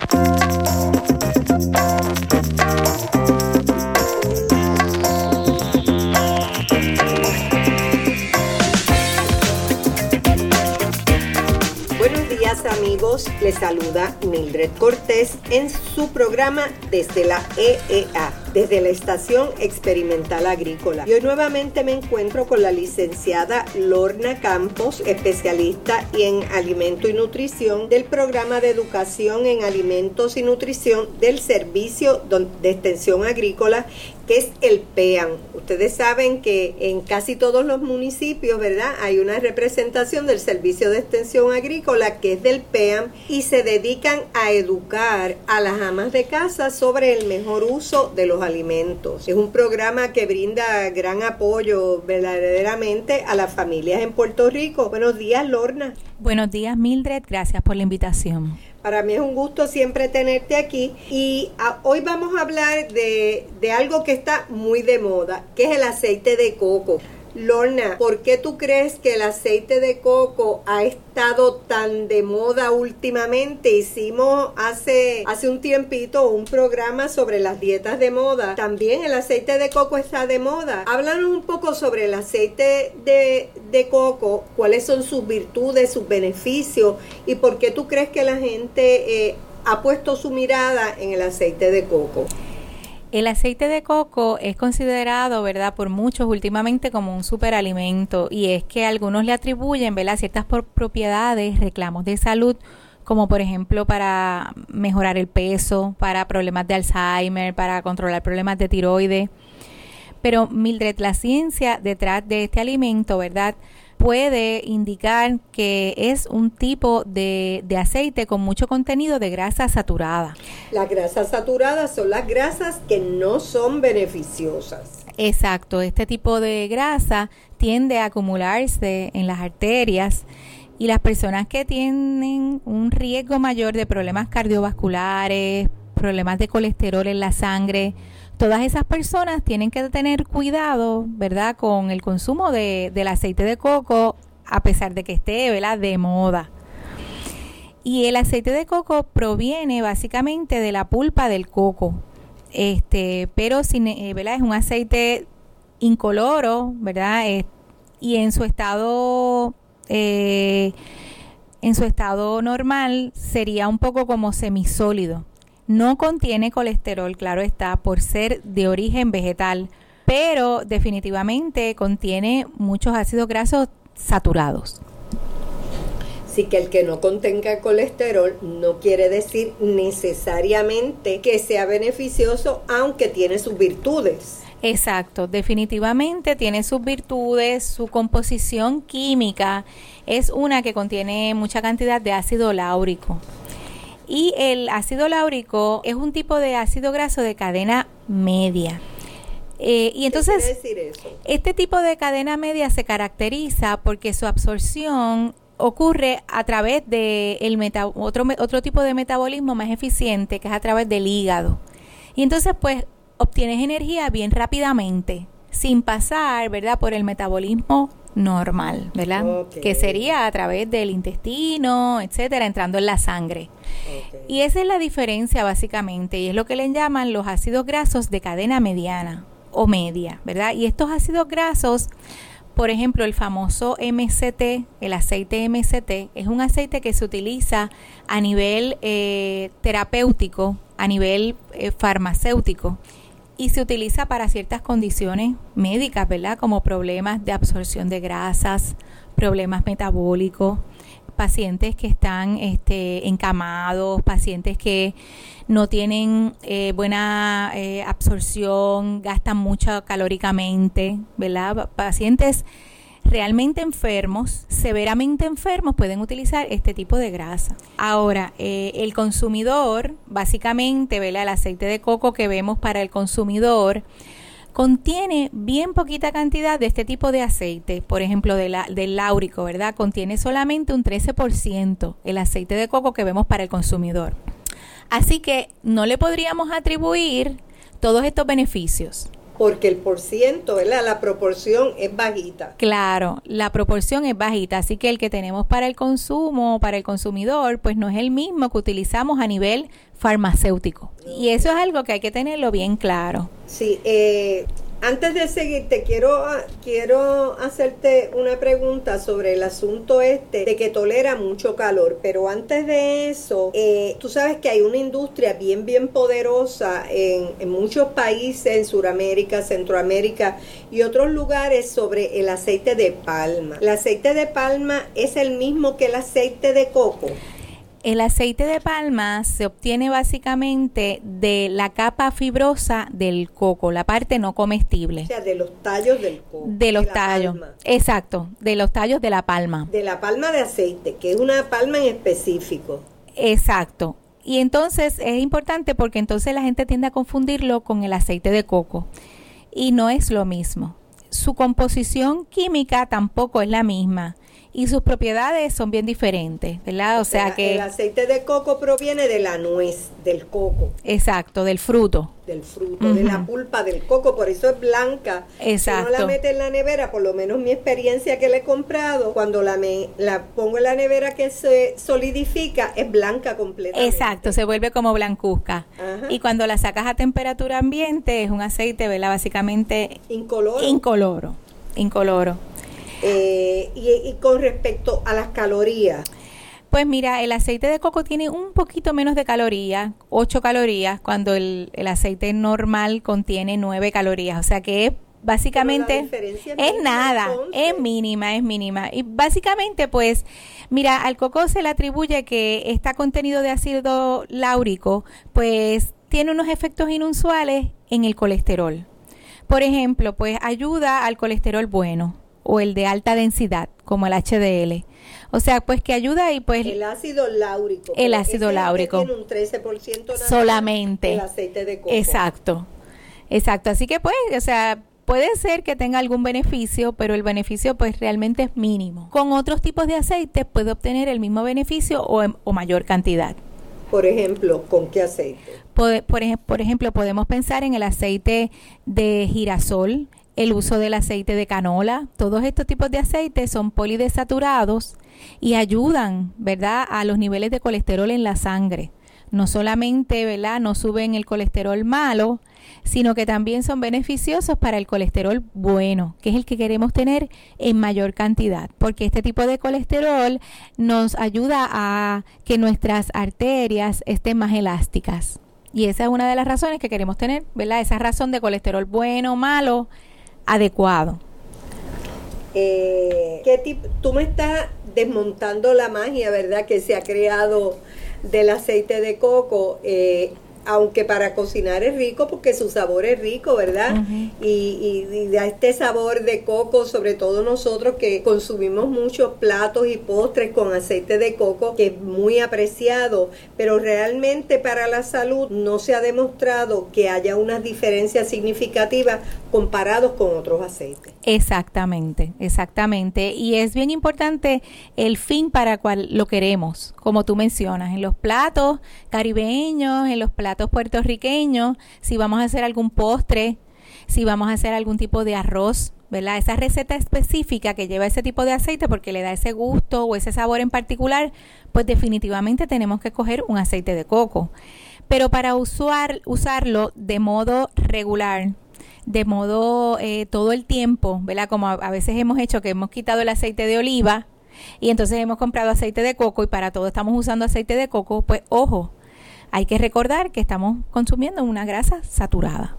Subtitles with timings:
[0.00, 0.48] Thank
[2.62, 2.67] you.
[13.52, 21.04] Saluda Mildred Cortés en su programa desde la EEA, desde la Estación Experimental Agrícola.
[21.06, 27.88] Y hoy nuevamente me encuentro con la licenciada Lorna Campos, especialista en alimento y nutrición
[27.88, 32.22] del programa de educación en alimentos y nutrición del Servicio
[32.62, 33.86] de Extensión Agrícola
[34.28, 35.30] que es el PEAN.
[35.54, 38.94] Ustedes saben que en casi todos los municipios, ¿verdad?
[39.00, 44.20] Hay una representación del Servicio de Extensión Agrícola que es del PEAN y se dedican
[44.34, 49.26] a educar a las amas de casa sobre el mejor uso de los alimentos.
[49.26, 54.90] Es un programa que brinda gran apoyo verdaderamente a las familias en Puerto Rico.
[54.90, 55.94] Buenos días, Lorna.
[56.18, 57.22] Buenos días, Mildred.
[57.26, 58.58] Gracias por la invitación.
[58.88, 63.46] Para mí es un gusto siempre tenerte aquí y ah, hoy vamos a hablar de,
[63.60, 66.98] de algo que está muy de moda, que es el aceite de coco.
[67.38, 72.72] Lorna, ¿por qué tú crees que el aceite de coco ha estado tan de moda
[72.72, 73.70] últimamente?
[73.70, 78.56] Hicimos hace, hace un tiempito un programa sobre las dietas de moda.
[78.56, 80.82] También el aceite de coco está de moda.
[80.86, 87.36] Háblanos un poco sobre el aceite de, coco, cuáles son sus virtudes, sus beneficios y
[87.36, 91.70] por qué tú crees que la gente eh, ha puesto su mirada en el aceite
[91.70, 92.26] de coco.
[93.10, 98.64] El aceite de coco es considerado, ¿verdad?, por muchos últimamente como un superalimento y es
[98.64, 102.56] que algunos le atribuyen, ¿verdad?, ciertas propiedades, reclamos de salud,
[103.04, 108.68] como por ejemplo para mejorar el peso, para problemas de Alzheimer, para controlar problemas de
[108.68, 109.30] tiroides.
[110.20, 113.54] Pero Mildred, la ciencia detrás de este alimento, ¿verdad?,
[113.98, 120.34] puede indicar que es un tipo de, aceite con mucho contenido de grasa saturada.
[120.70, 125.04] Las grasas saturadas son las grasas que no son beneficiosas.
[125.18, 130.24] Exacto, este tipo de grasa tiende a acumularse en las arterias
[130.78, 137.18] y las personas que tienen un riesgo mayor de problemas cardiovasculares, problemas de colesterol en
[137.18, 137.94] la sangre,
[138.38, 143.56] todas esas personas tienen que tener cuidado, ¿verdad?, con el consumo de, del aceite de
[143.56, 144.16] coco,
[144.46, 146.50] a pesar de que esté, ¿verdad?, de moda.
[147.84, 151.94] Y el aceite de coco proviene básicamente de la pulpa del coco.
[152.52, 154.36] Este, pero sin, eh, ¿verdad?
[154.36, 155.26] es un aceite
[155.80, 157.24] incoloro, ¿verdad?
[158.00, 159.54] y en su estado
[159.88, 160.72] eh,
[161.60, 165.24] en su estado normal sería un poco como semisólido.
[165.68, 169.68] No contiene colesterol, claro está, por ser de origen vegetal,
[170.06, 174.80] pero definitivamente contiene muchos ácidos grasos saturados.
[176.24, 183.08] Así que el que no contenga colesterol no quiere decir necesariamente que sea beneficioso, aunque
[183.08, 184.38] tiene sus virtudes.
[184.62, 189.66] Exacto, definitivamente tiene sus virtudes, su composición química
[190.06, 193.18] es una que contiene mucha cantidad de ácido láurico.
[194.08, 198.80] Y el ácido láurico es un tipo de ácido graso de cadena media.
[199.58, 200.58] Eh, y entonces,
[201.24, 207.60] este tipo de cadena media se caracteriza porque su absorción ocurre a través de el
[207.96, 211.58] otro, otro tipo de metabolismo más eficiente, que es a través del hígado.
[212.14, 212.86] Y entonces, pues,
[213.18, 219.46] obtienes energía bien rápidamente, sin pasar, ¿verdad?, por el metabolismo normal, ¿verdad?
[219.62, 223.48] Que sería a través del intestino, etcétera, entrando en la sangre.
[224.26, 228.10] Y esa es la diferencia básicamente, y es lo que le llaman los ácidos grasos
[228.10, 230.52] de cadena mediana o media, ¿verdad?
[230.52, 231.88] Y estos ácidos grasos,
[232.54, 237.70] por ejemplo, el famoso MCT, el aceite MCT, es un aceite que se utiliza
[238.08, 242.78] a nivel eh, terapéutico, a nivel eh, farmacéutico
[243.38, 246.36] y se utiliza para ciertas condiciones médicas, ¿verdad?
[246.36, 248.74] Como problemas de absorción de grasas,
[249.14, 250.58] problemas metabólicos,
[251.16, 254.94] pacientes que están este, encamados, pacientes que
[255.46, 261.70] no tienen eh, buena eh, absorción, gastan mucho calóricamente, ¿verdad?
[261.76, 262.44] Pacientes
[263.08, 267.56] realmente enfermos, severamente enfermos, pueden utilizar este tipo de grasa.
[267.76, 271.22] Ahora, eh, el consumidor, básicamente, ¿verdad?
[271.22, 273.82] el aceite de coco que vemos para el consumidor,
[274.52, 279.74] contiene bien poquita cantidad de este tipo de aceite, por ejemplo, del láurico, ¿verdad?
[279.74, 284.16] Contiene solamente un 13% el aceite de coco que vemos para el consumidor.
[284.90, 287.36] Así que no le podríamos atribuir
[287.80, 290.84] todos estos beneficios porque el por ciento, ¿verdad?
[290.84, 292.56] La proporción es bajita.
[292.58, 296.82] Claro, la proporción es bajita, así que el que tenemos para el consumo, para el
[296.82, 300.90] consumidor, pues no es el mismo que utilizamos a nivel farmacéutico.
[301.06, 303.30] Y eso es algo que hay que tenerlo bien claro.
[303.46, 304.46] Sí, eh,
[304.80, 306.24] antes de seguir, te quiero,
[306.62, 312.66] quiero hacerte una pregunta sobre el asunto este de que tolera mucho calor, pero antes
[312.66, 317.88] de eso, eh, tú sabes que hay una industria bien, bien poderosa en, en muchos
[317.88, 320.38] países, en Sudamérica, Centroamérica
[320.70, 323.58] y otros lugares sobre el aceite de palma.
[323.60, 327.08] ¿El aceite de palma es el mismo que el aceite de coco?
[327.84, 334.18] El aceite de palma se obtiene básicamente de la capa fibrosa del coco, la parte
[334.18, 335.02] no comestible.
[335.02, 336.46] O sea, de los tallos del coco.
[336.48, 337.36] De los tallos.
[337.64, 339.68] Exacto, de los tallos de la palma.
[339.70, 342.80] De la palma de aceite, que es una palma en específico.
[343.14, 343.94] Exacto.
[344.24, 348.44] Y entonces es importante porque entonces la gente tiende a confundirlo con el aceite de
[348.44, 348.86] coco.
[349.54, 350.74] Y no es lo mismo.
[351.10, 354.16] Su composición química tampoco es la misma
[354.58, 357.00] y sus propiedades son bien diferentes, ¿verdad?
[357.00, 357.54] O, sea, que...
[357.54, 360.70] El aceite de coco proviene de la nuez, del coco.
[360.82, 362.10] Exacto, del fruto.
[362.26, 365.26] Del fruto, de la pulpa del coco, por eso es blanca.
[365.38, 365.86] Exacto.
[365.86, 368.42] Si no la mete en la nevera, por lo menos mi experiencia que le he
[368.42, 373.88] comprado, cuando la, me, la pongo en la nevera que se solidifica, es blanca completamente.
[373.88, 375.66] Exacto, se vuelve como blancuzca.
[376.08, 379.10] Y cuando la sacas a temperatura ambiente, es un aceite, ¿verdad?
[379.10, 380.00] Básicamente...
[380.08, 380.66] Incoloro.
[380.66, 381.34] Incoloro.
[381.76, 382.36] Incoloro.
[383.02, 386.04] Eh, y, con respecto a las calorías.
[386.70, 391.34] Pues mira, el aceite de coco tiene un poquito menos de calorías, 8 calorías, cuando
[391.34, 394.38] el, aceite normal contiene 9 calorías.
[394.38, 394.92] O sea que es
[395.22, 398.88] básicamente es, nada, es mínima, es mínima.
[398.92, 400.26] Y básicamente, pues,
[400.68, 406.48] mira, al coco se le atribuye que está contenido de ácido láurico, pues tiene unos
[406.48, 408.86] efectos inusuales en el colesterol.
[409.46, 414.86] Por ejemplo, pues ayuda al colesterol bueno o el de alta densidad, como el HDL.
[415.30, 416.64] O sea, pues que ayuda y pues...
[416.64, 417.92] El ácido láurico.
[417.94, 419.04] El ácido láurico.
[419.04, 421.12] Tiene un 13% solamente.
[421.12, 421.94] El aceite de coco.
[421.94, 422.66] Exacto.
[423.28, 423.68] Exacto.
[423.68, 428.00] Así que pues, o sea, puede ser que tenga algún beneficio, pero el beneficio pues
[428.00, 429.10] realmente es mínimo.
[429.10, 433.36] Con otros tipos de aceites puede obtener el mismo beneficio o, o mayor cantidad.
[433.90, 435.40] Por ejemplo, ¿con qué aceite?
[435.74, 438.50] Por, por, por, ejemplo, podemos pensar en el aceite
[438.86, 442.06] de girasol, el uso del aceite de canola.
[442.16, 444.94] Todos estos tipos de aceites son polidesaturados
[445.40, 448.92] y ayudan, ¿verdad?, a los niveles de colesterol en la sangre.
[449.32, 452.38] No solamente, ¿verdad?, no suben el colesterol malo,
[452.84, 457.28] sino que también son beneficiosos para el colesterol bueno, que es el que queremos tener
[457.58, 460.38] en mayor cantidad, porque este tipo de colesterol
[460.76, 465.40] nos ayuda a que nuestras arterias estén más elásticas.
[465.72, 467.80] Y esa es una de las razones que queremos tener, ¿verdad?
[467.80, 469.88] Esa razón de colesterol bueno, o malo,
[470.48, 471.18] adecuado.
[472.54, 476.66] Eh, ¿qué tú me estás desmontando la magia, ¿verdad?
[476.66, 477.76] Que se ha creado
[478.22, 479.78] del aceite de coco.
[479.84, 480.32] Eh,
[480.64, 484.04] aunque para cocinar es rico porque su sabor es rico, ¿verdad?
[484.40, 489.96] y, y, da este sabor de coco, sobre todo nosotros que consumimos muchos platos y
[489.96, 495.78] postres con aceite de coco, que es muy apreciado, pero realmente para la salud no
[495.78, 499.20] se ha demostrado que haya unas diferencias significativas
[499.50, 501.12] comparados con otros aceites.
[501.24, 503.32] Exactamente, exactamente.
[503.32, 504.62] Y es bien importante
[504.96, 508.80] el fin para cual lo queremos, como tú mencionas, en los platos
[509.10, 513.58] caribeños, en los platos puertorriqueños, si vamos a hacer algún postre,
[514.08, 516.38] si vamos a hacer algún tipo de arroz, ¿verdad?
[516.38, 520.16] Esa receta específica que lleva ese tipo de aceite porque le da ese gusto o
[520.16, 521.32] ese sabor en particular,
[521.72, 524.50] pues definitivamente tenemos que coger un aceite de coco.
[525.06, 528.54] Pero para usar, usarlo de modo regular,
[529.06, 531.48] de modo eh, todo el tiempo, ¿verdad?
[531.48, 534.26] Como a, veces hemos hecho que hemos quitado el aceite de oliva
[534.80, 538.22] y entonces hemos comprado aceite de coco y para todo estamos usando aceite de coco,
[538.22, 538.92] pues ojo,
[539.50, 542.76] hay que recordar que estamos consumiendo una grasa saturada.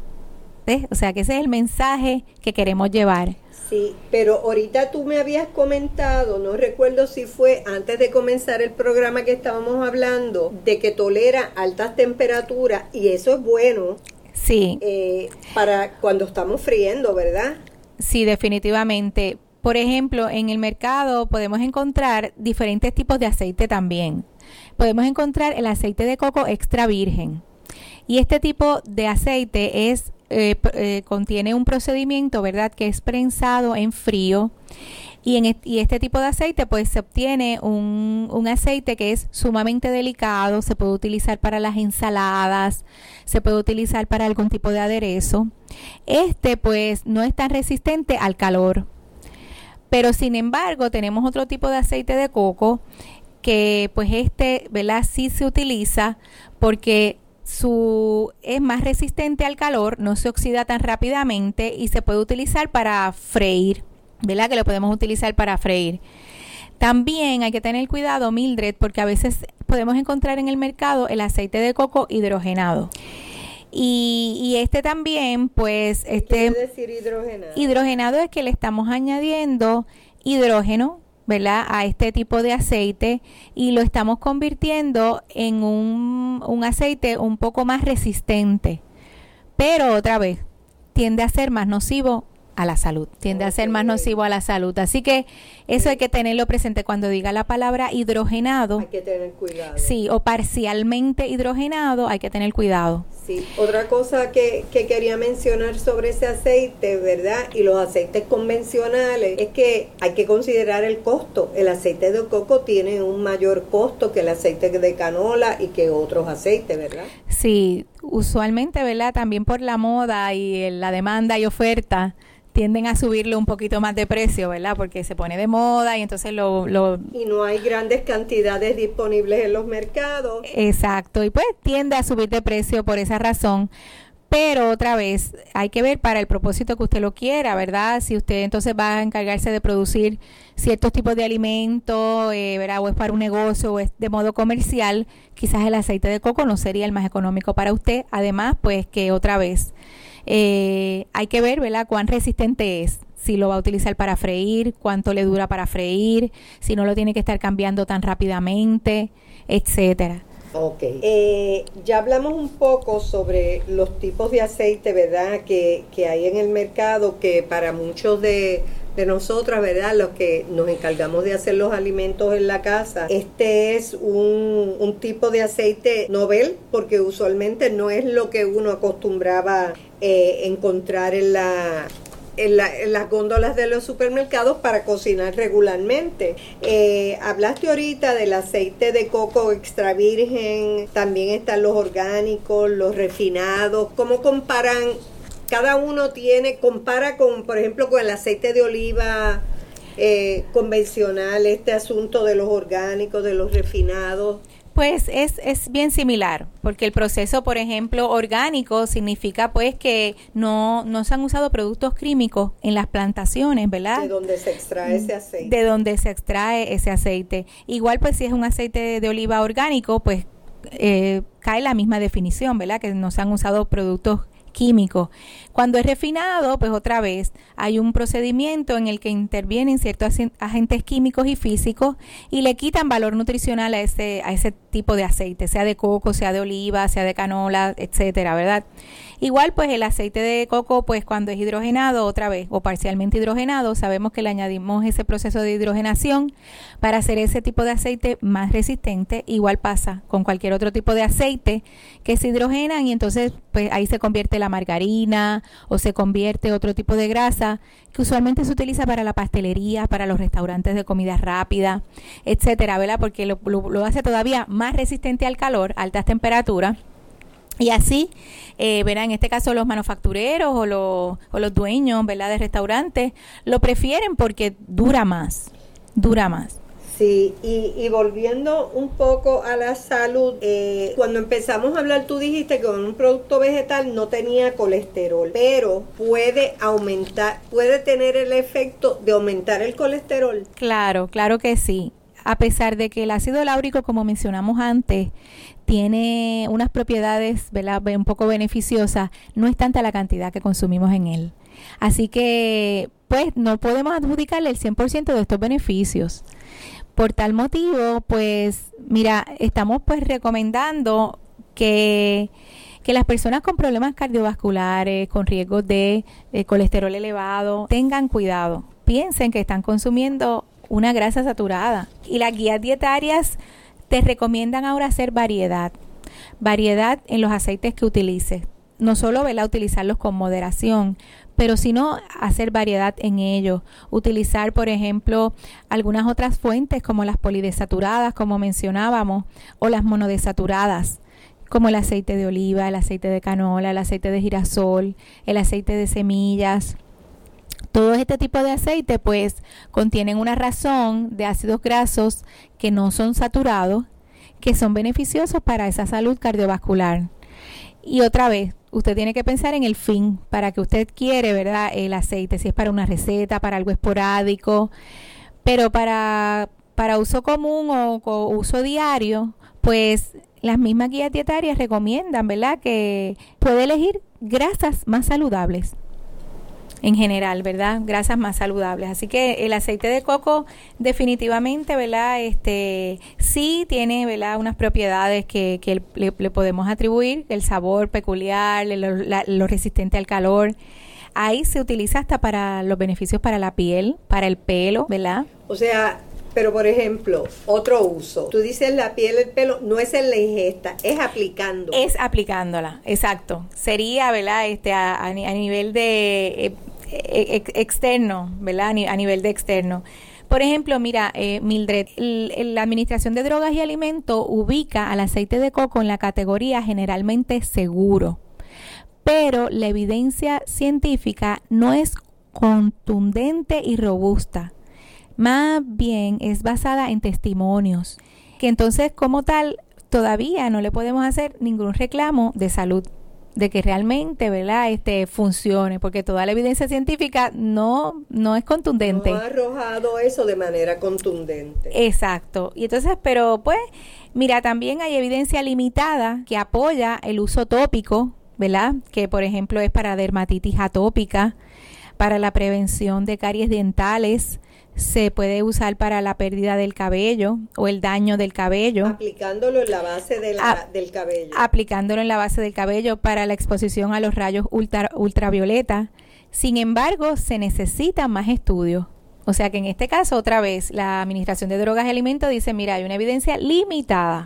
[0.66, 0.86] ¿Ves?
[0.92, 3.36] O sea que ese es el mensaje que queremos llevar.
[3.70, 8.72] Sí, pero ahorita tú me habías comentado, no recuerdo si fue antes de comenzar el
[8.72, 13.98] programa que estábamos hablando, de que tolera altas temperaturas y eso es bueno.
[14.34, 14.80] Sí.
[14.82, 17.58] Eh, para cuando estamos friendo, ¿verdad?
[18.00, 19.38] Sí, definitivamente.
[19.62, 24.24] Por ejemplo, en el mercado podemos encontrar diferentes tipos de aceite también
[24.78, 27.42] podemos encontrar el aceite de coco extra virgen.
[28.08, 33.76] Y este tipo de aceite es, eh, eh, contiene un procedimiento, ¿verdad?, que es prensado
[33.76, 34.52] en frío
[35.24, 39.28] Y, en y este tipo de aceite pues se obtiene un, un aceite que es
[39.32, 42.86] sumamente delicado, se puede utilizar para las ensaladas,
[43.26, 45.48] se puede utilizar para algún tipo de aderezo.
[46.06, 48.88] Este pues no es tan resistente al calor.
[49.90, 52.80] Pero sin embargo tenemos otro tipo de aceite de coco
[53.42, 55.04] que pues este, ¿verdad?
[55.10, 56.18] Sí se utiliza
[56.60, 62.20] porque su es más resistente al calor, no se oxida tan rápidamente y se puede
[62.20, 63.84] utilizar para freír,
[64.22, 64.50] ¿verdad?
[64.50, 66.00] Que lo podemos utilizar para freír.
[66.78, 71.22] También hay que tener cuidado, Mildred, porque a veces podemos encontrar en el mercado el
[71.22, 72.90] aceite de coco hidrogenado.
[73.72, 76.50] Y, este también, pues, este...
[76.50, 77.52] decir hidrogenado?
[77.56, 79.86] Hidrogenado es que le estamos añadiendo
[80.24, 81.64] hidrógeno, ¿verdad?
[81.70, 83.22] A este tipo de aceite
[83.54, 88.82] y lo estamos convirtiendo en un, un aceite un poco más resistente.
[89.56, 90.40] Pero otra vez,
[90.94, 92.26] tiende a ser más nocivo
[92.60, 94.78] a la salud, tiende a ser más nocivo a la salud.
[94.80, 95.26] Así que
[95.70, 98.80] eso hay que tenerlo presente cuando diga la palabra hidrogenado.
[98.80, 99.78] Hay que tener cuidado.
[99.78, 103.06] Sí, o parcialmente hidrogenado, hay que tener cuidado.
[103.26, 107.48] Sí, otra cosa que, que quería mencionar sobre ese aceite, ¿verdad?
[107.54, 111.54] Y los aceites convencionales, es que hay que considerar el costo.
[111.56, 115.92] El aceite de coco tiene un mayor costo que el aceite de canola y que
[115.92, 117.06] otros aceites, ¿verdad?
[117.30, 119.14] Sí, usualmente, ¿verdad?
[119.14, 122.16] También por la moda y la demanda y oferta
[122.60, 124.76] tienden a subirle un poquito más de precio, ¿verdad?
[124.76, 127.00] Porque se pone de moda y entonces lo, lo...
[127.14, 130.46] Y no hay grandes cantidades disponibles en los mercados.
[130.54, 133.70] Exacto, y pues tiende a subir de precio por esa razón.
[134.28, 138.02] Pero otra vez, hay que ver para el propósito que usted lo quiera, ¿verdad?
[138.02, 140.20] Si usted entonces va a encargarse de producir
[140.56, 142.82] ciertos tipos de alimentos, eh, ¿verdad?
[142.82, 146.46] O es para un negocio o es de modo comercial, quizás el aceite de coco
[146.46, 148.06] no sería el más económico para usted.
[148.12, 149.74] Además, pues que otra vez,
[150.30, 153.00] eh, hay que ver, ¿verdad?, cuán resistente es.
[153.16, 156.32] Si lo va a utilizar para freír, cuánto le dura para freír,
[156.62, 159.10] si no lo tiene que estar cambiando tan rápidamente,
[159.48, 160.24] etcétera.
[160.54, 160.82] Ok.
[160.82, 166.38] Eh, ya hablamos un poco sobre los tipos de aceite, ¿verdad?, que, que hay en
[166.38, 168.64] el mercado, que para muchos de,
[169.00, 169.96] de nosotras, ¿verdad?
[169.96, 173.08] Los que nos encargamos de hacer los alimentos en la casa.
[173.10, 178.72] Este es un, un tipo de aceite novel porque usualmente no es lo que uno
[178.72, 181.88] acostumbraba eh, encontrar en la
[182.36, 186.36] en, las góndolas de los supermercados para cocinar regularmente.
[186.62, 193.90] Eh, hablaste ahorita del aceite de coco extra virgen, también están los orgánicos, los refinados.
[193.96, 194.94] ¿Cómo comparan
[195.50, 199.42] cada uno tiene, compara con, por ejemplo, con el aceite de oliva
[199.98, 204.40] eh, convencional, este asunto de los orgánicos, de los refinados.
[204.74, 210.86] Pues es, es bien similar, porque el proceso, por ejemplo, orgánico significa pues que no,
[210.86, 214.04] no se han usado productos químicos en las plantaciones, ¿verdad?
[214.04, 215.58] De donde se extrae ese aceite.
[215.58, 217.46] De donde se extrae ese aceite.
[217.68, 220.26] Igual pues si es un aceite de oliva orgánico, pues
[220.72, 222.80] eh, cae la misma definición, ¿verdad?
[222.80, 225.10] Que no se han usado productos químico.
[225.54, 230.84] Cuando es refinado, pues otra vez hay un procedimiento en el que intervienen ciertos agentes
[230.84, 231.96] químicos y físicos
[232.30, 236.14] y le quitan valor nutricional a ese, a ese tipo de aceite, sea de coco,
[236.14, 238.64] sea de oliva, sea de canola, etcétera, ¿verdad?
[239.22, 243.76] Igual, pues el aceite de coco, pues cuando es hidrogenado otra vez o parcialmente hidrogenado,
[243.76, 246.32] sabemos que le añadimos ese proceso de hidrogenación
[246.80, 249.26] para hacer ese tipo de aceite más resistente.
[249.28, 251.64] Igual pasa con cualquier otro tipo de aceite
[252.04, 256.74] que se hidrogenan y entonces pues ahí se convierte la margarina o se convierte otro
[256.74, 257.60] tipo de grasa
[257.94, 261.84] que usualmente se utiliza para la pastelería, para los restaurantes de comida rápida,
[262.26, 263.00] etcétera, ¿verdad?
[263.00, 263.40] Porque lo,
[263.86, 266.78] hace todavía más resistente al calor, altas temperaturas
[267.60, 268.10] y así,
[268.58, 273.12] eh, verá, en este caso los manufactureros o los, o los dueños, ¿verdad?, de restaurantes,
[273.44, 275.52] lo prefieren porque dura más,
[275.94, 276.62] dura más.
[277.00, 282.18] Sí, y, y, volviendo un poco a la salud, eh, cuando empezamos a hablar, tú
[282.18, 288.34] dijiste que con un producto vegetal no tenía colesterol, pero puede aumentar, puede tener el
[288.34, 290.46] efecto de aumentar el colesterol.
[290.56, 291.94] Claro, claro que sí.
[292.26, 295.08] A pesar de que el ácido láurico, como mencionamos antes,
[295.64, 297.82] tiene unas propiedades ¿verdad?
[297.96, 301.32] un poco beneficiosas, no es tanta la cantidad que consumimos en él.
[301.80, 306.26] Así que, pues, no podemos adjudicarle el 100% de estos beneficios.
[307.00, 311.18] Por tal motivo, pues, mira, estamos pues recomendando
[311.56, 312.30] que,
[312.84, 316.04] que las personas con problemas cardiovasculares, con riesgos de,
[316.34, 318.66] de colesterol elevado, tengan cuidado.
[318.84, 321.88] Piensen que están consumiendo una grasa saturada.
[322.06, 323.40] Y las guías dietarias
[323.88, 325.72] te recomiendan ahora hacer variedad.
[326.42, 328.44] Variedad en los aceites que utilices.
[328.78, 329.46] no solo ¿verdad?
[329.46, 330.98] utilizarlos con moderación,
[331.40, 333.62] pero sino hacer variedad en ellos.
[333.92, 335.34] Utilizar, por ejemplo,
[335.70, 339.24] algunas otras fuentes como las polidesaturadas, como mencionábamos,
[339.58, 341.00] o las monodesaturadas
[341.48, 345.72] como el aceite de oliva, el aceite de canola, el aceite de girasol, el aceite
[345.78, 346.76] de semillas.
[347.72, 349.38] Todo este tipo de aceite pues
[349.72, 352.26] contienen una razón de ácidos grasos
[352.58, 353.86] que no son saturados,
[354.42, 357.08] que son beneficiosos para esa salud cardiovascular.
[357.84, 361.72] Y otra vez, usted tiene que pensar en el fin para que usted quiere, ¿verdad?
[361.74, 364.72] El aceite, si es para una receta, para algo esporádico,
[365.44, 372.60] pero para, para uso común o, uso diario, pues las mismas guías dietarias recomiendan, ¿verdad?
[372.60, 375.76] Que puede elegir grasas más saludables
[376.82, 377.82] en general, ¿verdad?
[377.84, 378.90] Grasas más saludables.
[378.90, 380.46] Así que el aceite de coco
[380.78, 382.22] definitivamente, ¿verdad?
[382.22, 384.38] Este sí tiene, ¿verdad?
[384.40, 390.56] Unas propiedades que, que le, podemos atribuir, el sabor peculiar, lo, resistente al calor.
[391.14, 395.26] Ahí se utiliza hasta para los beneficios para la piel, para el pelo, ¿verdad?
[395.48, 396.00] O sea,
[396.34, 398.28] pero por ejemplo, otro uso.
[398.28, 401.72] Tú dices la piel, el pelo, no es en la ingesta, es aplicando.
[401.74, 403.46] Es aplicándola, exacto.
[403.56, 404.48] Sería, ¿verdad?
[404.48, 406.56] Este, a, nivel de eh,
[406.92, 408.72] e, externo, ¿verdad?
[408.88, 409.84] A nivel de externo.
[410.28, 415.52] Por ejemplo, mira, eh, Mildred, la Administración de Drogas y Alimentos ubica al aceite de
[415.52, 418.20] coco en la categoría generalmente seguro,
[419.04, 421.96] pero la evidencia científica no es
[422.32, 424.54] contundente y robusta.
[425.18, 427.98] Más bien es basada en testimonios,
[428.38, 429.58] que entonces como tal
[429.90, 432.84] todavía no le podemos hacer ningún reclamo de salud
[433.40, 434.70] de que realmente, ¿verdad?
[434.70, 439.12] Este funcione, porque toda la evidencia científica no no es contundente.
[439.12, 441.70] No ha arrojado eso de manera contundente.
[441.74, 442.52] Exacto.
[442.54, 443.58] Y entonces, pero pues,
[444.14, 448.76] mira, también hay evidencia limitada que apoya el uso tópico, ¿verdad?
[448.92, 451.38] Que por ejemplo es para dermatitis atópica,
[451.96, 454.42] para la prevención de caries dentales,
[454.76, 458.88] se puede usar para la pérdida del cabello o el daño del cabello.
[458.88, 461.32] Aplicándolo en la base del cabello.
[461.38, 465.92] Aplicándolo en la base del cabello para la exposición a los rayos ultra, ultravioleta.
[466.32, 468.86] Sin embargo, se necesita más estudios.
[469.26, 472.54] O sea que en este caso, otra vez, la Administración de Drogas y Alimentos dice,
[472.54, 474.24] mira, hay una evidencia limitada.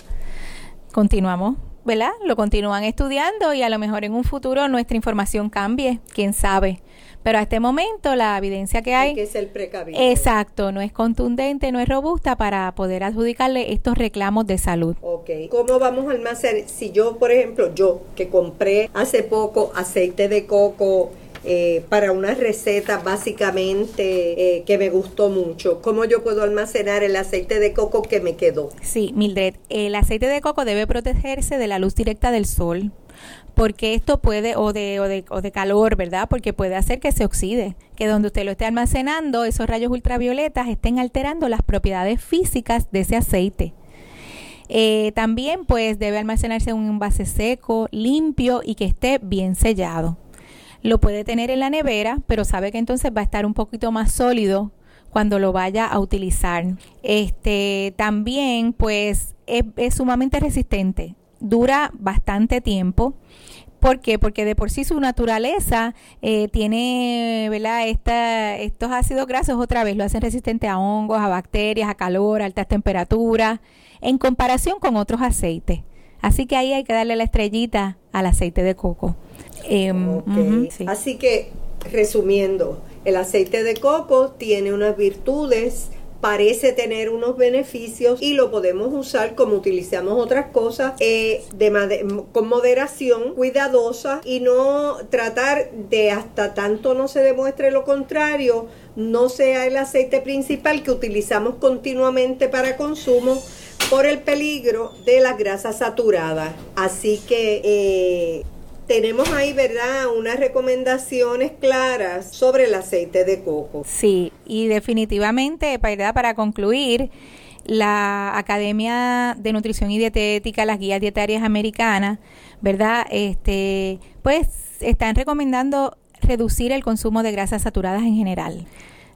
[0.92, 2.12] Continuamos ¿verdad?
[2.26, 6.82] Lo continúan estudiando y a lo mejor en un futuro nuestra información cambie, quién sabe.
[7.24, 9.16] Pero a este momento la evidencia que hay...
[9.16, 10.00] que es el precavido.
[10.00, 14.96] Exacto, no es contundente, no es robusta para poder adjudicarle estos reclamos de salud.
[15.02, 15.30] Ok.
[15.50, 16.68] ¿Cómo vamos a almacenar?
[16.68, 21.12] Si yo, por ejemplo, yo que compré hace poco aceite de coco
[21.46, 25.82] eh, para una receta básicamente eh, que me gustó mucho.
[25.82, 28.70] ¿Cómo yo puedo almacenar el aceite de coco que me quedó?
[28.82, 32.92] Sí, Mildred, el aceite de coco debe protegerse de la luz directa del sol
[33.56, 36.28] porque esto puede, o de, o de, o de calor, ¿verdad?
[36.30, 40.68] Porque puede hacer que se oxide, que donde usted lo esté almacenando, esos rayos ultravioletas
[40.68, 43.74] estén alterando las propiedades físicas de ese aceite.
[44.70, 50.18] Eh, también pues debe almacenarse en un envase seco, limpio y que esté bien sellado.
[50.82, 53.92] Lo puede tener en la nevera, pero sabe que entonces va a estar un poquito
[53.92, 54.72] más sólido
[55.12, 56.66] cuando lo vaya a utilizar.
[57.04, 63.13] Este también pues es sumamente resistente dura bastante tiempo.
[63.79, 64.17] ¿Por qué?
[64.17, 67.88] Porque de por sí su naturaleza eh, tiene, ¿verdad?
[67.89, 72.41] Esta, estos ácidos grasos otra vez lo hacen resistente a hongos, a bacterias, a calor,
[72.41, 73.60] a altas temperaturas,
[73.99, 75.82] en comparación con otros aceites.
[76.21, 79.17] Así que ahí hay que darle la estrellita al aceite de coco.
[79.65, 80.21] Em,
[80.88, 81.51] Así que,
[81.91, 85.89] resumiendo, el aceite de coco tiene unas virtudes
[86.24, 92.48] parece tener unos beneficios y lo podemos usar como utilizamos otras cosas eh, de con
[92.48, 99.68] moderación cuidadosa y no tratar de hasta tanto no se demuestre lo contrario no sea
[99.68, 103.44] el aceite principal que utilizamos continuamente para consumo
[103.90, 106.54] por el peligro de las grasas saturadas.
[106.76, 108.44] Así que eh,
[108.88, 113.84] tenemos ahí, ¿verdad?, unas recomendaciones claras sobre el aceite de coco.
[113.86, 116.13] Sí, y definitivamente, ¿verdad?
[116.13, 117.10] para concluir,
[117.65, 122.19] la Academia de Nutrición y Dietética, las guías dietarias americanas,
[122.62, 123.06] ¿verdad?
[123.10, 124.48] Este, pues
[124.82, 128.65] están recomendando reducir el consumo de grasas saturadas en general.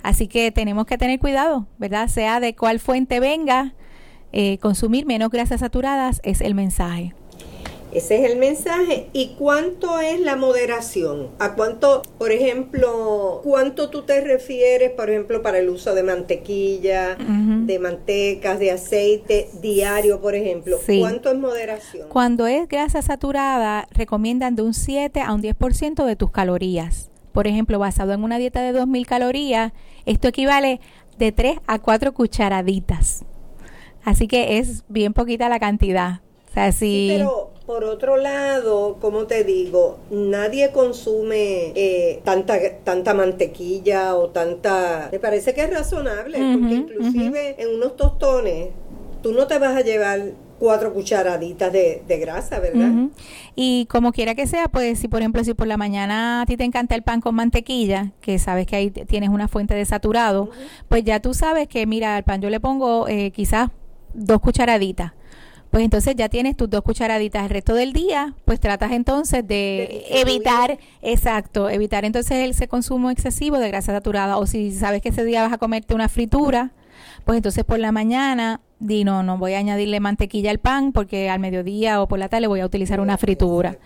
[0.02, 2.08] Así que tenemos que tener cuidado, ¿verdad?
[2.08, 3.74] Sea de cuál fuente venga,
[4.32, 7.14] eh, consumir menos grasas saturadas es el mensaje.
[7.98, 9.08] Ese es el mensaje.
[9.12, 11.30] ¿Y cuánto es la moderación?
[11.40, 17.18] ¿A cuánto, por ejemplo, cuánto tú te refieres, por ejemplo, para el uso de mantequilla,
[17.18, 20.78] de mantecas, de aceite diario, por ejemplo?
[21.00, 22.08] ¿Cuánto es moderación?
[22.10, 27.10] Cuando es grasa saturada, recomiendan de un 7 a un 10% de tus calorías.
[27.32, 29.74] Por ejemplo, basado en una dieta de 2.000 calorías,
[30.06, 30.80] esto equivale
[31.18, 33.26] de 3 a 4 cucharaditas.
[34.04, 36.22] Así que es bien poquita la cantidad.
[36.50, 43.14] O sea, sí, pero por otro lado, como te digo, nadie consume eh, tanta tanta
[43.14, 45.10] mantequilla o tanta...
[45.12, 48.70] Me parece que es razonable, porque inclusive en unos tostones
[49.22, 53.10] tú no te vas a llevar cuatro cucharaditas de, grasa, ¿verdad?
[53.54, 56.56] Y como quiera que sea, pues si por ejemplo, si por la mañana a ti
[56.56, 60.50] te encanta el pan con mantequilla, que sabes que ahí tienes una fuente de saturado,
[60.88, 63.72] pues ya tú sabes que, mira, al pan yo le pongo eh, quizás
[64.14, 65.12] dos cucharaditas.
[65.72, 70.06] Pues entonces ya tienes tus dos cucharaditas el resto del día, pues tratas entonces de,
[70.10, 74.38] evitar, exacto, evitar entonces ese consumo excesivo de grasa saturada.
[74.38, 76.72] O si sabes que ese día vas a comerte una fritura,
[77.26, 81.30] pues entonces por la mañana di no, no voy a añadirle mantequilla al pan porque
[81.30, 83.78] al mediodía o por la tarde voy a utilizar una fritura.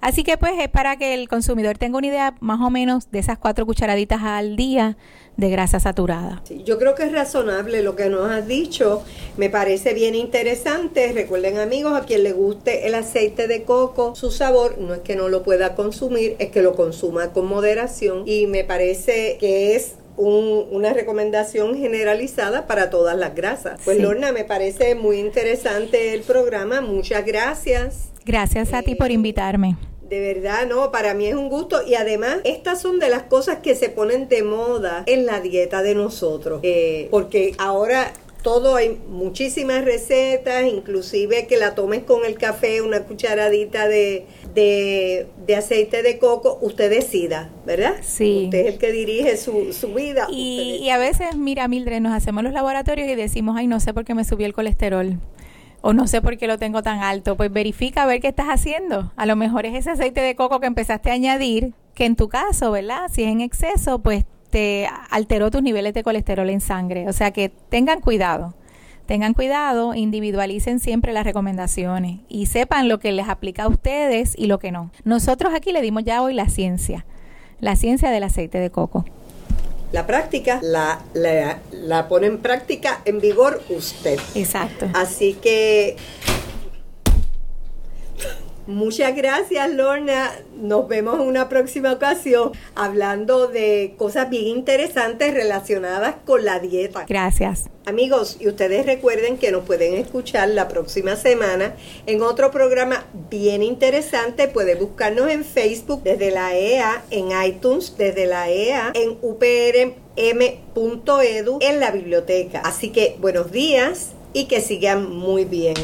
[0.00, 3.18] Así que pues es para que el consumidor tenga una idea más o menos de
[3.18, 4.96] esas cuatro cucharaditas al día
[5.36, 6.42] de grasa saturada.
[6.64, 9.02] yo creo que es razonable lo que nos has dicho,
[9.36, 11.12] me parece bien interesante.
[11.12, 15.14] Recuerden amigos, a quien le guste el aceite de coco, su sabor no es que
[15.14, 19.96] no lo pueda consumir, es que lo consuma con moderación y me parece que es
[20.16, 23.78] una recomendación generalizada para todas las grasas.
[23.84, 28.15] Pues Lorna, me parece muy interesante el programa, muchas gracias.
[28.26, 29.76] Gracias a ti por eh, invitarme.
[30.10, 33.58] De verdad, no, para mí es un gusto y además estas son de las cosas
[33.58, 38.12] que se ponen de moda en la dieta de nosotros, eh, porque ahora
[38.42, 45.56] todo hay muchísimas recetas, inclusive que la tomes con el café, una cucharadita de, de,
[45.56, 47.94] aceite de coco, usted decida, ¿verdad?
[48.02, 48.42] Sí.
[48.44, 50.26] Usted es el que dirige su, su vida.
[50.30, 53.94] Y, y a veces, mira, Mildred, nos hacemos los laboratorios y decimos, ay, no sé
[53.94, 55.18] por qué me subió el colesterol
[55.80, 58.48] o no sé por qué lo tengo tan alto, pues verifica a ver qué estás
[58.48, 59.12] haciendo.
[59.16, 62.28] A lo mejor es ese aceite de coco que empezaste a añadir, que en tu
[62.28, 63.08] caso, ¿verdad?
[63.10, 67.08] Si es en exceso, pues te alteró tus niveles de colesterol en sangre.
[67.08, 68.54] O sea que tengan cuidado.
[69.06, 74.46] Tengan cuidado, individualicen siempre las recomendaciones y sepan lo que les aplica a ustedes y
[74.46, 74.90] lo que no.
[75.04, 77.06] Nosotros aquí le dimos ya hoy la ciencia,
[77.60, 79.04] la ciencia del aceite de coco
[79.92, 84.18] la práctica la, la, pone en práctica en vigor usted.
[84.34, 84.88] Exacto.
[84.94, 85.96] Así que
[88.66, 90.32] Muchas gracias, Lorna.
[90.56, 97.04] Nos vemos en una próxima ocasión hablando de cosas bien interesantes relacionadas con la dieta.
[97.08, 97.70] Gracias.
[97.84, 101.76] Amigos, y ustedes recuerden que nos pueden escuchar la próxima semana
[102.06, 104.48] en otro programa bien interesante.
[104.48, 109.88] Pueden buscarnos en Facebook desde la EA, en iTunes desde la EA, en uprm.edu,
[111.60, 112.62] en la biblioteca.
[112.64, 115.76] Así que buenos días y que sigan muy bien.